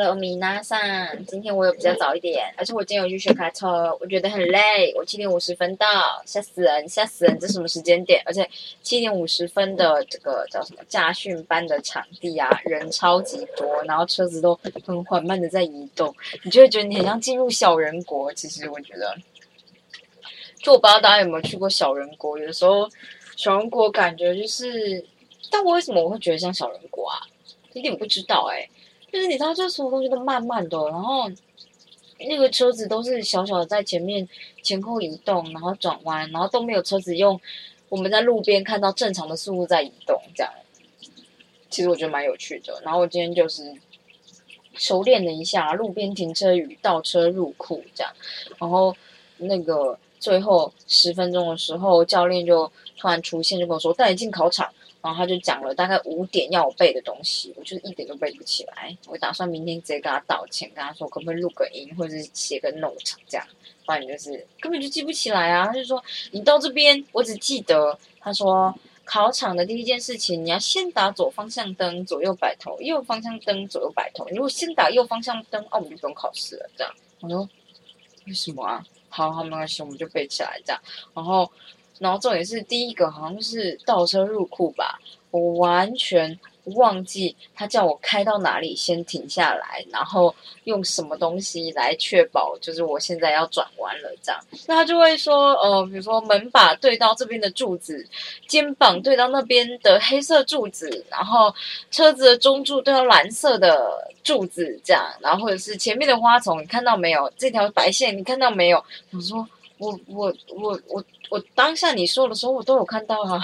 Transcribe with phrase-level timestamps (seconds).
[0.00, 0.80] Hello，米娜桑，
[1.26, 4.94] 今天我有比较早一点，而且我今天有去学开车，我觉得很累。
[4.94, 7.36] 我七点五十分到，吓死人，吓死人！
[7.40, 8.22] 这什么时间点？
[8.24, 8.48] 而且
[8.80, 14.54] 七点五十分的这个叫什么驾训班的场地啊，人超级多，然后车子都
[14.86, 18.32] 很缓慢的在移动，你就会觉得你很像进入小人国。
[18.34, 19.16] 其实我觉得，
[20.62, 22.88] 就我不知道大家有没有去过小人国，有的时候
[23.34, 25.04] 小人国感觉就是，
[25.50, 27.18] 但我为什么我会觉得像小人国啊？
[27.72, 28.64] 一点不知道哎。
[29.10, 31.30] 就是你知道，这所有东西都慢慢的，然后
[32.20, 34.28] 那个车子都是小小的在前面
[34.62, 37.40] 前后移动，然后转弯，然后都没有车子用
[37.88, 40.52] 我们在路边看到正常的速度在移动，这样。
[41.70, 42.80] 其实我觉得蛮有趣的。
[42.84, 43.74] 然后我今天就是
[44.74, 48.12] 熟练了一下路边停车与倒车入库这样，
[48.58, 48.94] 然后
[49.38, 54.68] 那个最后十分钟的时候，教练就突然出现，就跟我说带你进考场。
[55.00, 58.96] 然后他就讲了大概五点要我背的东西，我就是一点都背不起来。
[59.06, 63.46] 我打算明天直接跟他道歉，跟他说可不可以录个音，或者是写个 note 这样，
[63.86, 65.66] 不然就是根本就记不起来啊。
[65.68, 68.74] 他就说你到这边，我只记得他说
[69.04, 74.26] 考场的第一件事情，你要先打左方向灯，左右摆头；右方向灯，左右摆头。
[74.30, 76.68] 如果先打右方向灯，哦，我们就不用考试了。
[76.76, 77.48] 这样，我说
[78.26, 78.84] 为什么啊？
[79.08, 80.82] 好好没关系，我们就背起来这样。
[81.14, 81.48] 然后。
[81.98, 84.98] 然后重点是第一个好像是倒车入库吧，
[85.30, 86.38] 我完全
[86.76, 94.40] 忘记他叫我开到哪里先停下来，然后用什么东西来确保就是我现在要转弯了这样。
[94.66, 98.06] 那他就会说，呃，比如说门把对到这边的柱子，
[98.46, 101.54] 肩膀对到那边的黑色柱子，然后
[101.90, 107.32] 车子的中柱对到蓝色的柱子这样，然后或者是前面的花丛你看到没有？
[107.38, 108.84] 这条白线你看到没有？
[109.12, 109.48] 我说。
[109.80, 113.40] 我我我我我当下你说的时候，我都有看到啊，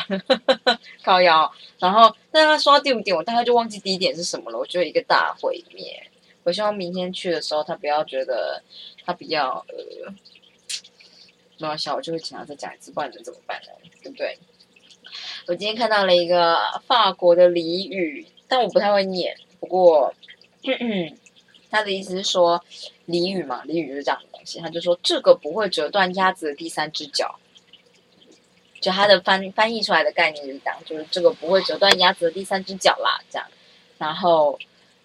[1.02, 1.50] 靠腰。
[1.78, 4.58] 然后，但他说到第五点，我大概就忘记第一点是什么了。
[4.58, 6.02] 我觉得一个大毁灭。
[6.42, 8.62] 我希望明天去的时候，他不要觉得
[9.04, 10.12] 他比较呃，
[11.58, 13.68] 没关系，我就会请他再讲一次，不然能怎么办呢？
[14.02, 14.38] 对不对？
[15.46, 19.36] 我今天看到了一个法国的俚语，但我不太会念。
[19.60, 20.12] 不过，
[21.70, 22.62] 他的意思是说
[23.08, 24.60] 俚语嘛，俚语就是这样的东西。
[24.60, 27.38] 他就说这个不会折断鸭子的第三只脚，
[28.84, 33.48] 就它的翻翻译出来的概念就是这样，就是这个不会折断鸭子的第三只脚啦，这样。
[33.96, 34.58] 然后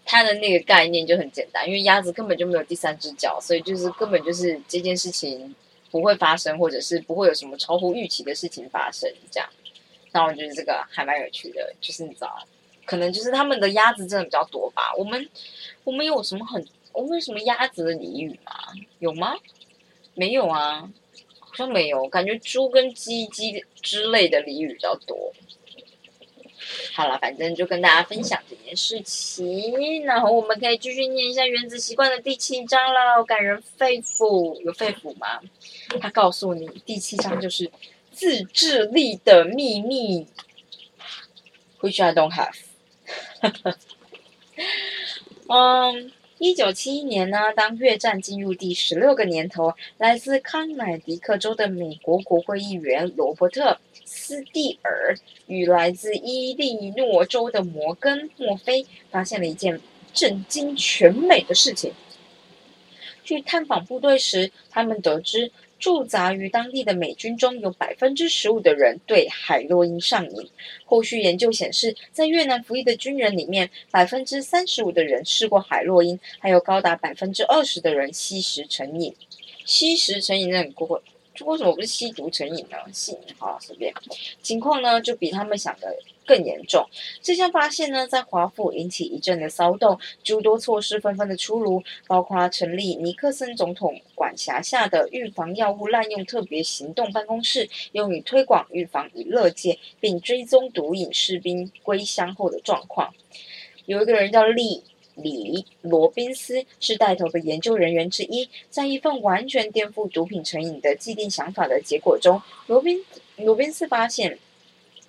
[0.04, 5.56] 它的那个概念就很简单，因为鸭子根本就没有第三只脚，所以就是根本就是这件事情
[5.90, 9.50] 不会发生，或者是不会有什么超乎预期的事情发生，这样。
[10.12, 12.46] 那我觉得这个还蛮有趣的，就是你知道，
[12.84, 14.94] 可能就是他们的鸭子真的比较多吧。
[14.98, 15.30] 我们
[15.86, 16.68] 我们有什么很？
[16.92, 18.52] 我们有什么鸭子的俚语吗？
[18.98, 19.36] 有吗？
[20.16, 20.92] 没有啊，
[21.60, 22.08] 像没有。
[22.08, 25.34] 感觉猪跟鸡鸡之类的俚语比较多。
[26.94, 33.22] 好了，反正就跟大家分享这件事情，然后我们可以继续念一下《原子习惯》的第七章了。
[33.26, 35.42] 感人肺腑，有肺腑吗？
[36.00, 37.70] 他告诉你，第七章就是
[38.14, 40.28] 自制力的秘密。
[41.82, 42.56] Which I don't have。
[45.50, 46.14] 嗯。
[46.40, 53.72] 一九七一年呢，当越战进入第十六个年头，来自康乃狄克州的美国国会议员罗伯特·
[54.06, 55.18] 斯蒂尔
[55.48, 59.82] 与来自伊利诺州的摩根·墨菲发现了一件
[60.14, 61.92] 震惊全美的事情。
[63.26, 65.52] 去探访部队时，他们得知。
[65.80, 70.50] 驻扎于当地的美军中有百分之十五的人对海洛因上瘾。
[70.86, 79.16] 后续研究显示，在越南服役的军人里面，百分之三十五的人试过海洛因，还有高达百分之二十的人吸食成瘾。
[79.66, 81.02] 吸食成瘾很过。
[81.46, 82.78] 为什么不是吸毒成瘾呢？
[82.92, 83.94] 吸好随便，
[84.42, 85.96] 情况呢就比他们想的
[86.26, 86.86] 更严重。
[87.22, 103.14] 这项发现呢，在华府引起一阵的骚动，诸多措施纷纷的出炉，包括成立尼克森总统管辖下的预防药物滥用特别行动办公室，用于推广预防以乐界，并追踪毒瘾士兵归乡后的状况。
[103.86, 104.84] 有一个人叫利。
[105.22, 113.04] 李罗宾斯是带头的研究人员之一，在一份完全颠覆毒品成瘾的既定想法的结果中，罗宾
[113.38, 114.38] 罗宾斯发现，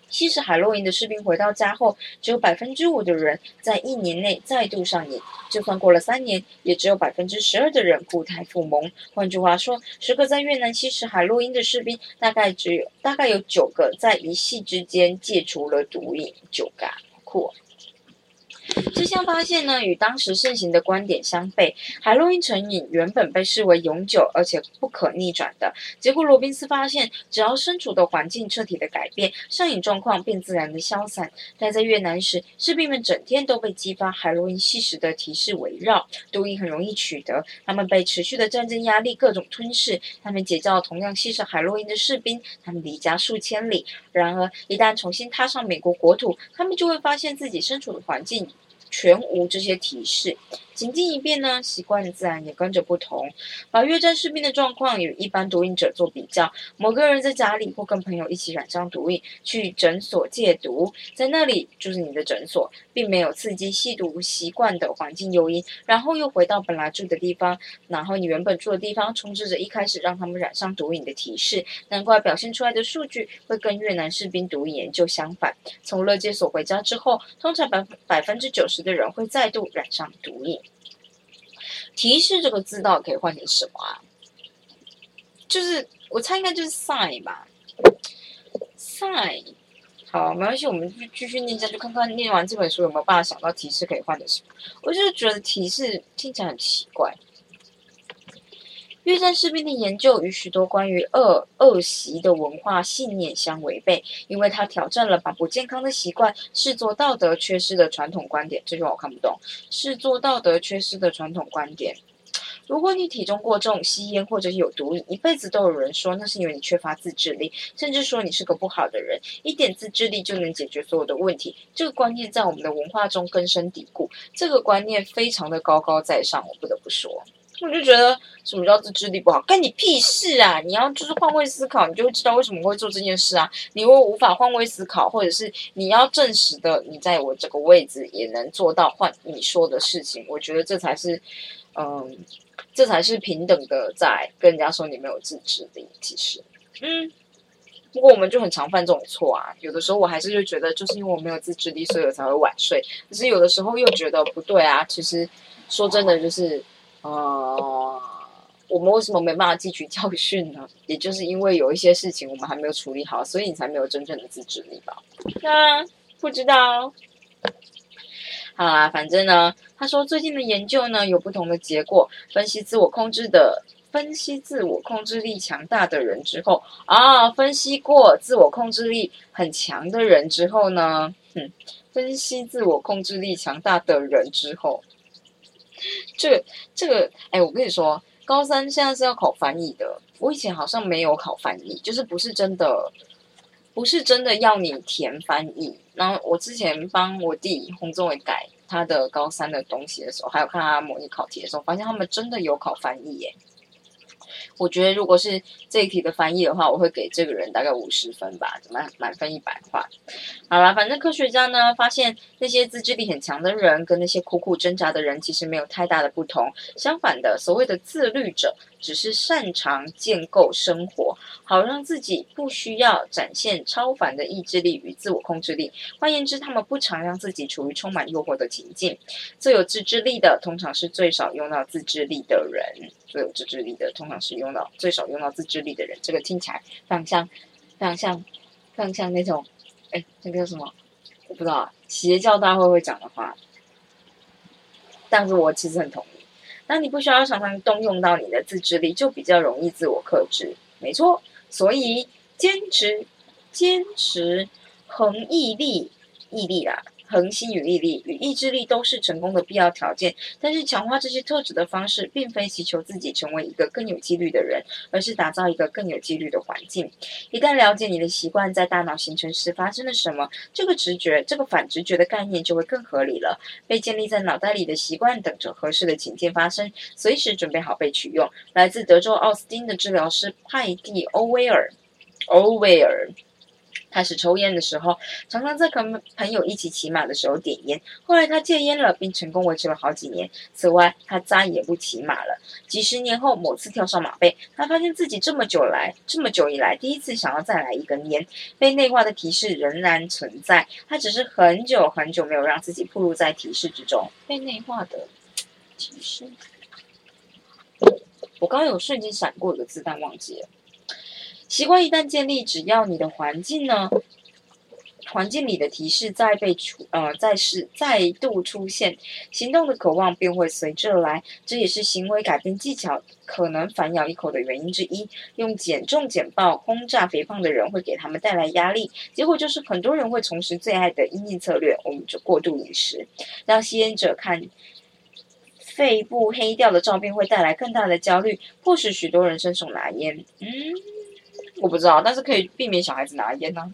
[0.09, 8.91] 吸食海洛因的士兵回到家后，只有百分之五的人在一年内再度上瘾，就算过了三年，也只有百分之十二的人固态复萌。
[9.15, 16.35] 换句话说，十个在越南吸食海洛因的士兵，大概只有大概有九个在一夕之间戒除了毒瘾。
[16.51, 16.87] 九个
[17.23, 17.53] 酷。
[18.95, 21.75] 这项发现呢，与当时盛行的观点相悖。
[22.01, 31.31] 海洛因成瘾原本被视为永久而且不可逆转的，结果罗宾斯发现，只要身处的环境彻底的改变，上瘾状况便自然的消散。
[31.59, 40.01] 但在越南时，士兵们整天都被激发海洛因吸食的提示围绕，毒瘾很容易取得，他们被持续的战争压力各种吞噬。
[40.23, 43.87] 他们结交同样吸食海洛因的士兵，他们离家数千里。
[44.13, 48.49] 然而，一旦重新踏上美国国土，他们就会发现自己身处的环境
[48.91, 50.37] 全无这些提示。
[50.81, 53.29] 行进一变呢，习惯自然也跟着不同。
[53.71, 75.55] 把越战士兵的状况与一般毒瘾者做比较，某个人在家里或跟朋友一起染上毒瘾，去诊所戒毒，在那里就是你的诊所，并没有刺激吸毒习惯的环境诱因，然后又回到本来住的地方，然后你原本住的地方充斥着一开始让他们染上毒瘾的提示，难怪表现出来的数据会跟越南士兵毒瘾研究相反。
[75.83, 80.59] 从乐戒所回家之后，通常百百分之九十的人会再度染上毒瘾。
[81.95, 84.01] 提示这个字到底可以换成什么啊？
[85.49, 87.47] 就是我猜应该就是 sign 吧
[88.79, 89.55] ，sign。
[90.11, 94.55] 好，没关系，我们继继续念下，去看看念完这本书有没有办法想到提示可以换成什么。
[94.83, 97.15] 我就是觉得提示听起来很奇怪。
[99.11, 108.63] 对战士兵的研究与许多关于恶恶习的文化信念相违背，因为他挑战了把不健康的习惯视作道德缺失的传统观点。
[108.65, 109.37] 这句话我看不懂，
[109.69, 111.97] 视作道德缺失的传统观点。
[112.69, 119.19] 如果你体重过重、吸烟或者有毒瘾，一辈子都有人说那是因为你缺乏自制力，甚至说你是个不好的人。
[119.43, 124.09] 一点自制力就能解决所有的问题，这个观念在我们的文化中根深蒂固。
[124.33, 127.25] 这个观念非常的高高在上，我不得不说。
[127.63, 130.61] 我就觉得什么叫自制力不好，干你屁事啊！
[130.61, 133.51] 你要就是换位思考，你就会知道为什么会做这件事啊。
[133.75, 140.25] 你如果无法换位思考，或者是你要证实的，你在我这个位置也能做到换你说的事情。
[140.27, 141.21] 我觉得这才是，
[141.75, 142.19] 嗯，
[142.73, 145.87] 这才是平等的，在跟人家说你没有自制力。
[146.01, 146.43] 其实，
[146.81, 147.13] 嗯，
[147.93, 149.55] 不过我们就很常犯这种错啊。
[149.61, 152.83] 有的时候我还是就觉得，就是因为我没有自制力，所以我才会晚睡。
[153.11, 154.83] 可是有的时候又觉得不对啊。
[154.85, 155.29] 其实
[155.69, 156.65] 说真的，就是。
[157.03, 158.01] 呃，
[158.69, 160.69] 我们为什么没办法汲取教训呢？
[160.87, 164.97] 也就是因为有一些事情我们还没有处理好，所以你才没有真正的自制力吧？
[165.43, 165.85] 那
[166.21, 166.93] 不知道。
[168.55, 181.51] 好啦，反正呢，他说最近的研究呢有不同的结果，分析自我控制的，分析自我控制力强大的人之后啊，分析过自我控制力很强的人之后呢，嗯，
[181.93, 184.83] 分析自我控制力强大的人之后。
[186.17, 186.45] 这个
[186.75, 190.01] 这个，哎，我跟你说，高三现在是要考翻译的。
[190.19, 192.93] 我以前好像没有考翻译，就是不是真的，
[193.73, 195.79] 不是真的要你填翻译。
[195.95, 203.35] 然后我之前帮我弟洪宗伟改他的高三的东西的时候，还有看他模拟考题的时候，发现他们真的有考翻译耶。
[204.61, 209.83] 我觉得，如果是这一题的翻译的话，我会给这个人大概五十分吧，满满分一百块。
[210.51, 216.47] 好了，反正科学家呢发现，那些自制力很强的人跟那些苦苦挣扎的人其实没有太大的不同。
[216.77, 218.55] 相反的，所谓的自律者。
[218.81, 225.71] 只是擅长建构生活，好让自己不需要展现超凡的意志力与自我控制力。
[225.99, 228.97] 换言之，他们不常让自己处于充满诱惑的情境。
[229.39, 232.91] 最有自制力的，通常是最少用到自制力的人。
[233.07, 235.99] 最有自制力的，通常是用到最少用到自制力的人。
[236.01, 237.29] 这个听起来非常像，
[237.77, 238.25] 非常像，
[238.75, 239.45] 非常像那种，
[239.91, 240.73] 哎，那个叫什么？
[241.27, 243.37] 我不知道，邪教大会会讲的话。
[245.09, 246.20] 但是我其实很同意。
[246.73, 250.55] 那你不需要常常动用到你的自制力，就比较容易自我克制。
[250.79, 253.05] 没错，所以坚持、
[253.51, 254.49] 坚持、
[254.87, 255.91] 恒毅力、
[256.31, 256.81] 毅力啊。
[257.11, 264.63] 恒心与毅力与意志力都是成功的必要条件，但是强化这些特质的方式，并非祈求自己成为一个更有纪律的人，
[264.93, 266.89] 而是打造一个更有纪律的环境。
[267.31, 273.41] 一旦了解你的习惯在大脑形成时发生了什么，这个直觉、这个反直觉的概念就会更合理了。
[273.67, 278.31] 被建立在脑袋里的习惯，等着合适的情境发生，随时准备好被取用。
[278.53, 281.69] 来自德州奥斯汀的治疗师派蒂·欧威尔，
[282.27, 283.11] 欧威尔。
[283.91, 284.97] 开始抽烟的时候，
[285.29, 287.81] 常常在跟朋友一起骑马的时候点烟。
[288.05, 290.31] 后来他戒烟了，并成功维持了好几年。
[290.55, 292.39] 此外，他再也不骑马了。
[292.67, 298.25] 几十年后，某次跳上马背，他发现自己这么久来，这么久以来，第一次想要再来一根烟。
[298.59, 304.09] 被内化的提示仍然存在，他只是很久很久没有让自己暴露在提示之中。
[304.27, 305.09] 被内化的
[305.77, 306.31] 提示，
[308.39, 310.49] 我刚刚有瞬间闪过一个字，但忘记了。
[311.51, 313.91] 习惯一旦建立，只要你的环境呢
[315.09, 318.97] 环境里的提示再被出呃再是再度出现，
[319.33, 321.21] 行动的渴望便会随之而来。
[321.45, 325.09] 这也是行为改变技巧可能反咬一口的原因之一。
[325.35, 333.09] 用减重减暴轰炸肥胖的人会给他们带来压力，结果就是很多人会从事最爱的阴影策略，我们就过度饮食，
[333.45, 334.41] 让吸烟者看
[335.59, 340.25] 肺部黑掉的照片会带来更大的焦虑，迫使许多人伸手拿烟。
[340.39, 340.49] 嗯，
[341.61, 343.73] 我不知道，但是可以避免小孩子拿烟呢。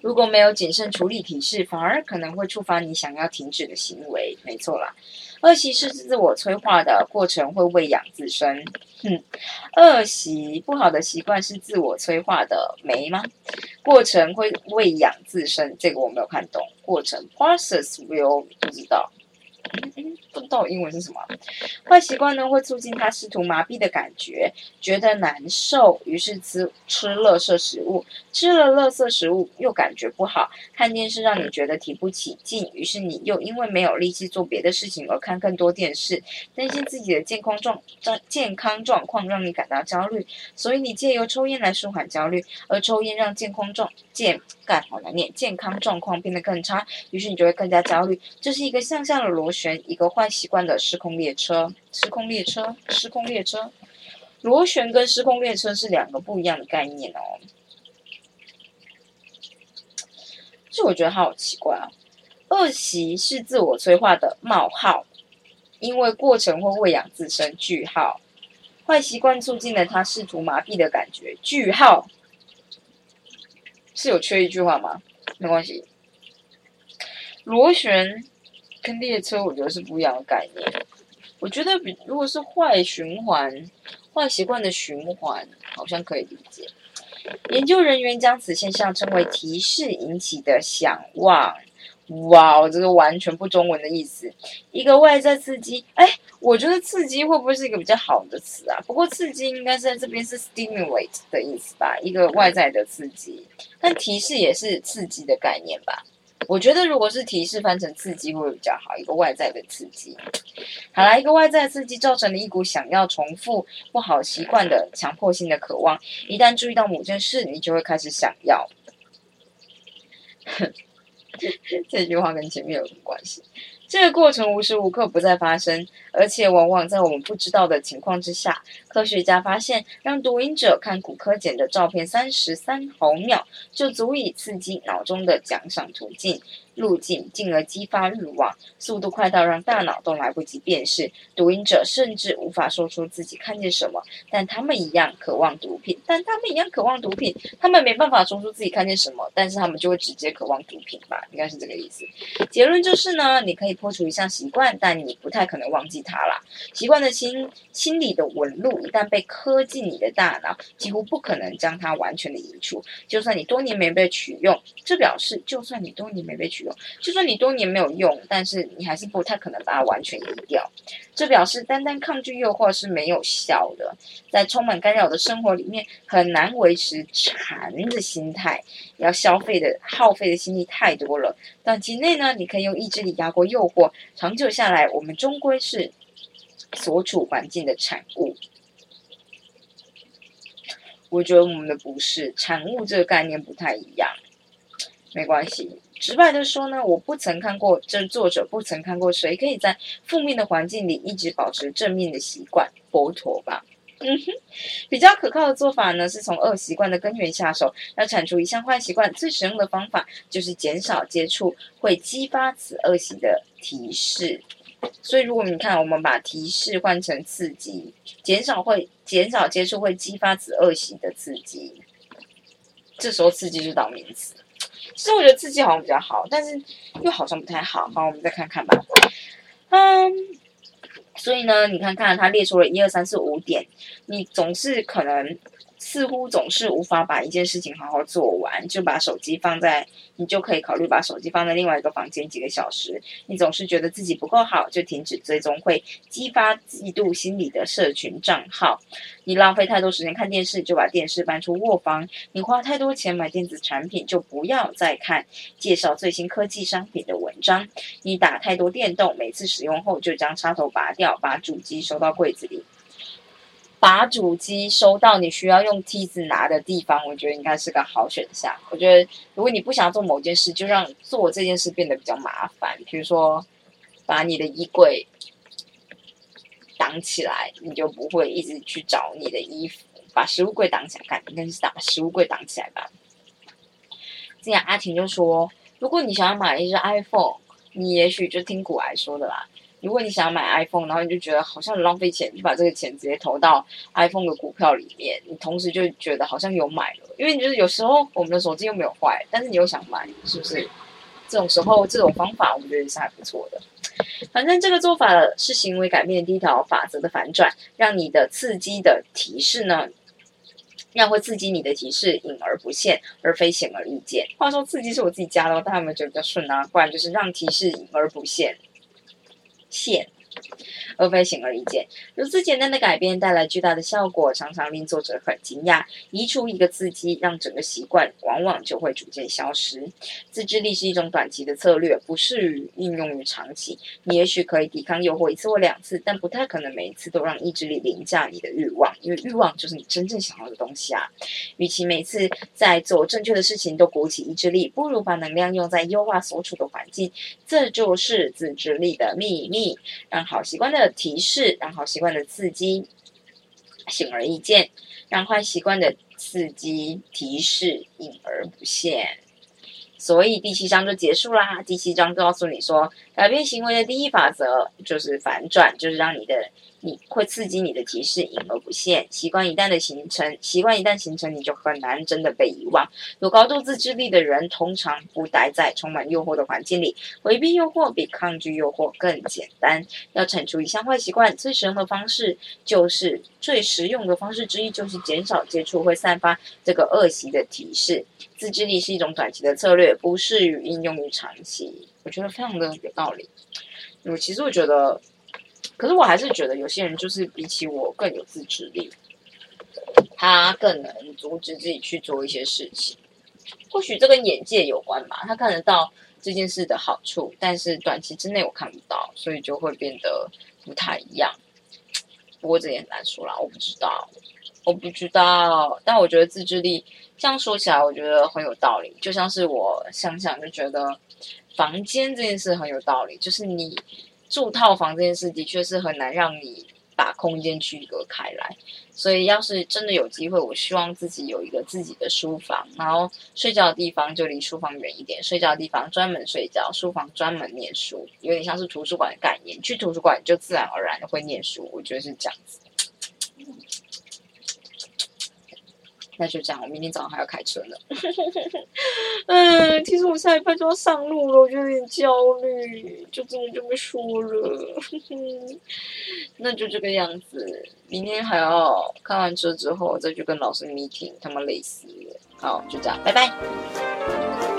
[0.00, 4.36] 如果没有谨慎处理提示，反而可能会触发你想要停止的行为。
[4.42, 4.94] 没错啦，
[5.42, 8.64] 恶习是自我催化的过程，会喂养自身。
[9.02, 9.22] 哼，
[9.76, 13.22] 恶习不好的习惯是自我催化的，没吗？
[13.84, 16.60] 过程会喂养自身，这个我没有看懂。
[16.82, 19.10] 过程 process will 不知道。
[19.96, 21.20] 嗯，不知道英文是什么。
[21.88, 30.50] 坏习惯呢，会促进他试图麻痹的感觉，觉得难受，于是吃吃垃圾食物，吃了垃圾食物又感觉不好。
[30.74, 36.22] 看电视让你觉得提不起劲，于是你又因为没有力气做别的事情而看更多电视。
[36.54, 40.26] 担心自己的健康状状健康状况让你感到焦虑，
[40.56, 44.40] 所以你借由抽烟来舒缓焦虑，而抽烟让健康状健
[44.82, 48.20] 好难念健康状况变得更差，于是你就会更加焦虑。
[48.38, 49.62] 这是一个向下的螺旋。
[49.62, 53.70] 旋一个坏习惯的失控列车，失控列车，失控列车，
[54.40, 57.38] 螺旋跟失控列车是两个不一样的概念哦。
[60.68, 61.86] 这我觉得好奇怪啊！
[62.48, 65.06] 恶习是自我催化的冒号，
[65.78, 67.56] 因为过程会喂养自身。
[67.56, 68.20] 句号，
[68.84, 71.36] 坏习惯促进了他试图麻痹的感觉。
[71.40, 72.08] 句号，
[73.94, 75.00] 是有缺一句话吗？
[75.38, 75.84] 没关系，
[77.44, 78.24] 螺旋。
[78.84, 80.86] 跟列车，我觉得是不一样的概念。
[81.38, 83.70] 我觉得，比如果是坏循环、
[84.12, 85.46] 坏习惯的循环，
[85.76, 86.66] 好像可以理解。
[87.50, 91.54] 研究人员将此现象称为提示引起的想望。
[92.08, 94.30] 哇，这个完全不中文的意思。
[94.70, 96.06] 一个外在刺激，哎，
[96.40, 98.78] 我觉得刺激会不会是一个比较好的词啊？
[98.86, 103.46] 不过刺激应该是在这边是 stimulate 的意思吧，一个外在的刺激。
[103.80, 106.04] 但提示也是刺激的概念吧？
[106.48, 108.96] 我觉得，如果是提示翻成刺激，会比较好。
[108.96, 110.16] 一个外在的刺激，
[110.92, 115.96] 好啦，一个外在刺激造成了一股想要重复不好习惯的强迫性的渴望。
[116.26, 118.68] 一旦注意到某件事，你就会开始想要。
[121.88, 123.42] 这句话跟前面有什么关系？
[123.88, 128.62] 这个过程无时无刻不在发生，而且往往在我们不知道的情况之下。
[128.88, 136.40] 科学家发现，让读音者看骨科检的照片三十三毫秒，就足以刺激脑中的奖赏途径。
[136.74, 141.10] 路径，进而激发欲望，速度快到让大脑都来不及辨识。
[141.34, 145.98] 毒瘾者甚至无法说出自己看见什么，但他们一样渴望毒品。
[146.06, 151.26] 但他们一样渴望毒品，他们没办法说出自己看见什么，但是他们就会直接渴望毒品吧？
[151.30, 152.04] 应该是这个意思。
[152.50, 156.40] 结论就是呢，你可以破除一项习惯，但你不太可能忘记它啦。
[156.72, 162.82] 习惯的心心理的纹路一旦被刻进你的大脑，几乎不可能将它完全的移除。
[163.06, 166.71] 就算你多年没被取用，这表示就算你多年没被取用。
[167.00, 170.70] 就算你多年没有用，但是你还是不太可能把它完全移掉。
[171.14, 173.94] 这表示单单抗拒诱惑是没有效的。
[174.30, 178.62] 在充满干扰的生活里面，很难维持馋的心态，
[178.96, 181.36] 要消费的耗费的心力太多了。
[181.62, 185.92] 短期内呢，你可以用意志力压过诱惑；长久下来，我们终归是
[186.74, 188.34] 所处环境的产物。
[191.10, 194.08] 我觉得我们的不是产物这个概念不太一样，
[195.12, 195.78] 没关系。
[196.02, 202.68] 直白的说呢，我不曾看过，这作者不曾看过谁可以在负面的环境里一直保持正面的习惯。
[202.90, 203.64] 佛陀吧，
[204.00, 204.32] 嗯哼，
[204.90, 207.72] 比较可靠的做法呢，是从恶习惯的根源下手。
[207.96, 214.42] 要铲除一项坏习惯，最实用的方法就是减少接触会激发此恶习的提示。
[215.02, 217.94] 所以，如果你看，我们把提示换成刺激，
[218.24, 221.80] 减少会减少接触会激发此恶习的刺激，
[222.98, 224.34] 这时候刺激就当名词。
[224.94, 226.60] 其实我觉得自己好像比较好，但是
[227.02, 227.88] 又好像不太好。
[227.94, 228.76] 好，我们再看看吧。
[229.70, 230.12] 嗯，
[231.16, 233.66] 所以呢，你看看他列出了一二三四五点，
[234.06, 235.38] 你总是可能。
[235.84, 239.84] 似乎总是无法把一件事情好好做完，就把手机放在，
[240.14, 243.02] 你就可以考虑把手机放在另外一个房间几个小时。
[243.26, 248.80] 你总是觉得自己不够好，就停止追踪会激发嫉妒心理的社群账号。
[249.24, 252.08] 你浪费太多时间看电视，就把电视搬出卧房。
[252.30, 255.26] 你花太多钱买电子产品，就不要再看
[255.58, 257.68] 介绍最新科技商品的文章。
[258.02, 262.62] 你打太多电动，每次使用后就将插头拔掉，把主机收到柜子里。
[263.82, 268.54] 把主机收到你需要用梯子拿的地方，我觉得应该是个好选项。
[268.70, 269.02] 我觉得
[269.34, 272.78] 如果你不想做某件事，就让做这件事变得比较麻烦。
[272.86, 273.44] 比如说，
[274.06, 275.04] 把你的衣柜
[276.78, 279.80] 挡起来，你就不会一直去找你的衣服。
[280.14, 282.88] 把食物柜挡起来，看应该是把食物柜挡起来吧。
[284.40, 287.34] 这样阿婷就说：“如果你想要买一只 iPhone，
[287.72, 289.44] 你也许就听古来说的啦。
[289.82, 300.68] 如果你想要买 iPhone，然后你就觉得好像很浪费钱，就把这个钱直接投到 iPhone 的股票里面，你同时就觉得好像有买了，因为你就是有时候我们的手机又没有坏，但是你又想买，是不是？
[301.28, 303.60] 这种时候这种方法，我们觉得是还不错的。
[304.32, 309.88] 反正这个做法是行为改变第一条法则的反转，让你的刺激的提示呢。”
[310.94, 314.26] 让会刺激你的提示隐而不现，而非显而易见。
[314.36, 316.62] 话说刺激是我自己加的，大家有没有觉得比较顺啊？
[316.66, 318.54] 不然就是让提示隐而不现，
[319.72, 320.06] 谢。
[320.96, 325.84] 而非显而易见，如此简单的改变带来巨大的效果，常常令作者很惊讶。
[326.10, 329.82] 移除一个刺激，让整个习惯往往就会逐渐消失。
[330.30, 333.78] 自制力是一种短期的策略，不适于应用于长期。
[334.04, 341.02] 你也许可以抵抗诱惑一次或两次，但不太可能每一次都让意志力凌驾你的欲望，因为欲望就是你真正想要的东西啊。
[341.56, 347.10] 与其每次在做正确的事情都鼓起意志力，不如把能量用在优化所处的环境。
[347.46, 349.78] 这就是自制力的秘密，
[350.24, 350.88] 好习惯的。
[350.90, 352.86] 提示让好习惯的刺激
[353.88, 354.70] 显而易见，
[355.08, 359.18] 让坏习惯的刺激提示隐而不现。
[359.98, 361.62] 所以第七章就结束啦。
[361.62, 366.50] 第七章告诉你说，改变行为的第一法则就是反转，就是让你的。
[366.84, 372.84] 你会刺激你的提示隐而不现，习惯一旦的形成，习惯一旦形成，你就很难真的被遗忘。
[373.20, 379.86] 有高度自制力的人通常不待在充满诱惑的环境里，回避诱惑比抗拒诱惑更简单。
[380.12, 388.04] 要铲除一项坏习惯，最实用的方式就是最实用的方式之一就是减少接触会散发这个恶习的提示。
[388.36, 391.88] 自制力是一种短期的策略，不适于应用于长期。
[392.02, 393.28] 我觉得非常的有道理。
[394.02, 395.00] 我其实我觉得。
[395.82, 398.88] 可是我还是觉得有些人就是比起我更有自制力，
[400.14, 402.96] 他更能阻止自己去做一些事情。
[403.68, 410.30] 或许这跟眼界有关吧，他看得到这件事的好处，但是短期之内我看不到，所以就会变得
[410.64, 411.34] 不太一样。
[412.40, 414.08] 不过这也很难说啦，我不知道，
[414.64, 415.80] 我不知道。
[415.84, 416.84] 但我觉得自制力
[417.18, 418.96] 这样说起来，我觉得很有道理。
[419.00, 420.96] 就像是我想想就觉得
[421.56, 423.76] 房间这件事很有道理，就是你。
[424.32, 426.66] 住套房这件事的确是很难让你
[426.96, 428.56] 把空间区隔开来，
[428.90, 439.60] 所以要是真的有机会，我希望自己有一个自己的书房，然后睡觉的地方就离书房远一点，睡觉的地方专门睡觉，书房专门念书，有点像是图书馆的概念。
[439.60, 442.58] 去图书馆就自然而然的会念书，我觉得是这样子。
[446.22, 447.76] 那就这样，我明天早上还要开车呢。
[449.26, 454.80] 嗯，其实我下一班就要上路了，我就有点焦虑，就这么这么说了。
[456.38, 462.20] 那就这个样子，明天还要看完车之后再去跟老师 meeting，他们累死了。
[462.36, 464.51] 好，就这样，拜拜。